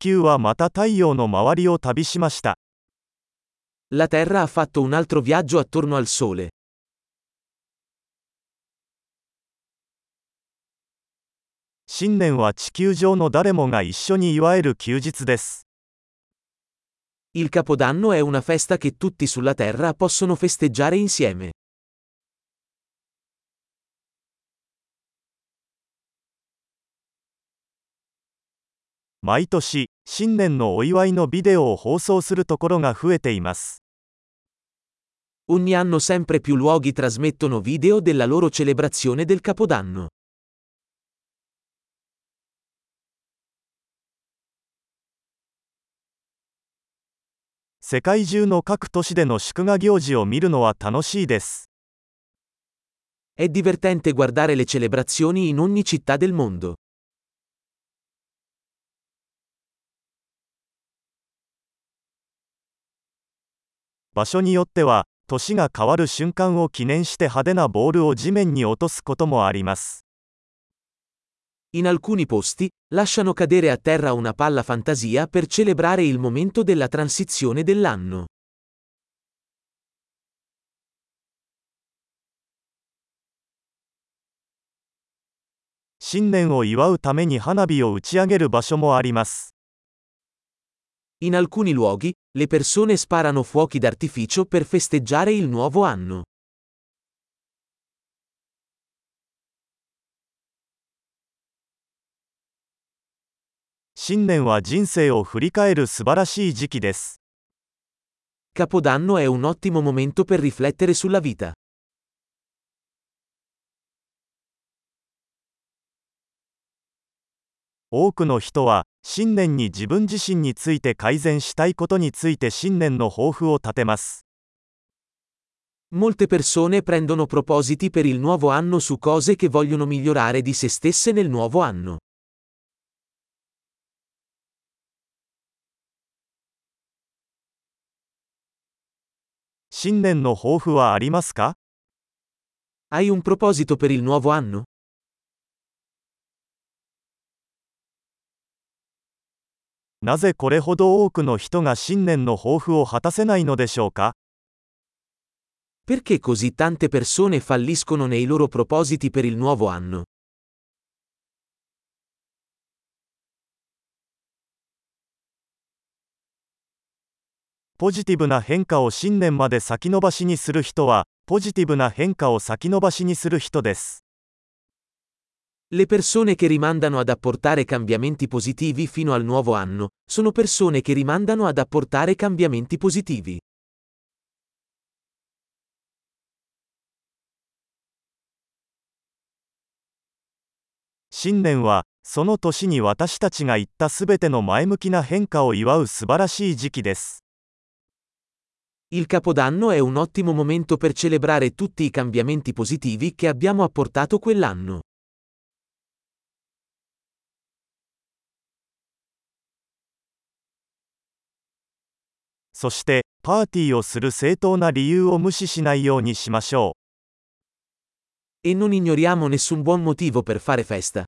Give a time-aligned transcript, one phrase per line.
[0.00, 2.56] 球はまた太陽の周りを旅しました。
[3.92, 6.48] La Terra ha fatto un altro viaggio attorno al Sole.
[11.86, 15.66] 新年は地球上の誰もが一緒に祝える休日です。
[17.34, 21.50] Il Capodanno è una festa che tutti sulla Terra possono festeggiare insieme.
[29.22, 33.82] 毎年、新年のお祝いのビデオを放送するところが増えています。
[35.46, 40.08] Ogni anno sempre più luoghi trasmettono video della loro celebrazione del Capodanno.
[47.82, 51.68] 世界中の各都市での祝賀行事を見るのは楽しいです。
[53.36, 56.76] È divertente guardare le celebrazioni in ogni città del mondo.
[64.20, 70.04] 場所によっては年が変わる瞬間を記念して派手なボールを地面に落とすこともあります。
[71.72, 77.62] In alcuni posti, lasciano cadere a terra una palla fantasia per celebrare il momento della transizione
[77.62, 78.26] dell'anno.
[91.22, 96.22] In alcuni luoghi, le persone sparano fuochi d'artificio per festeggiare il nuovo anno.
[103.94, 107.20] 新年は人生を振り返る素晴らしい時期です。
[108.54, 111.52] Capodanno è un ottimo momento per riflettere sulla vita.
[117.90, 124.26] 多くの人は新年に自分自身について改善したいことについて新年の抱負を立てます。
[125.92, 131.12] Molte persone prendono propositi per il nuovo anno su cose che vogliono migliorare di se stesse
[131.12, 131.98] nel nuovo anno.
[139.72, 141.54] 新年の抱負はありますか
[142.90, 144.64] Hai un proposito per il nuovo anno?
[150.02, 154.16] なぜこれほど多くの人が新年の抱負を果たせないのでしょうか
[155.86, 160.04] ？Perché così tante persone falliscono nei loro propositi per il nuovo anno?
[167.76, 174.04] ポジティブな変化を新年まで先延ばしにする人は、ポジティブな変化を先延ばしにする人です。
[175.73, 181.47] Le persone che rimandano ad apportare cambiamenti positivi fino al nuovo anno, sono persone che rimandano
[181.47, 183.39] ad apportare cambiamenti positivi.
[191.17, 197.23] 新年はその年に私たちが言ったすべての前向きな変化を祝う素晴らしい時期です。
[198.91, 204.81] Il Capodanno è un ottimo momento per celebrare tutti i cambiamenti positivi che abbiamo apportato quell'anno.
[212.60, 216.76] そしてパーティーをする正当な理由を無視しないようにしましょ
[218.44, 218.48] う。
[218.50, 221.06] E non ignoriamo nessun buon motivo per fare festa.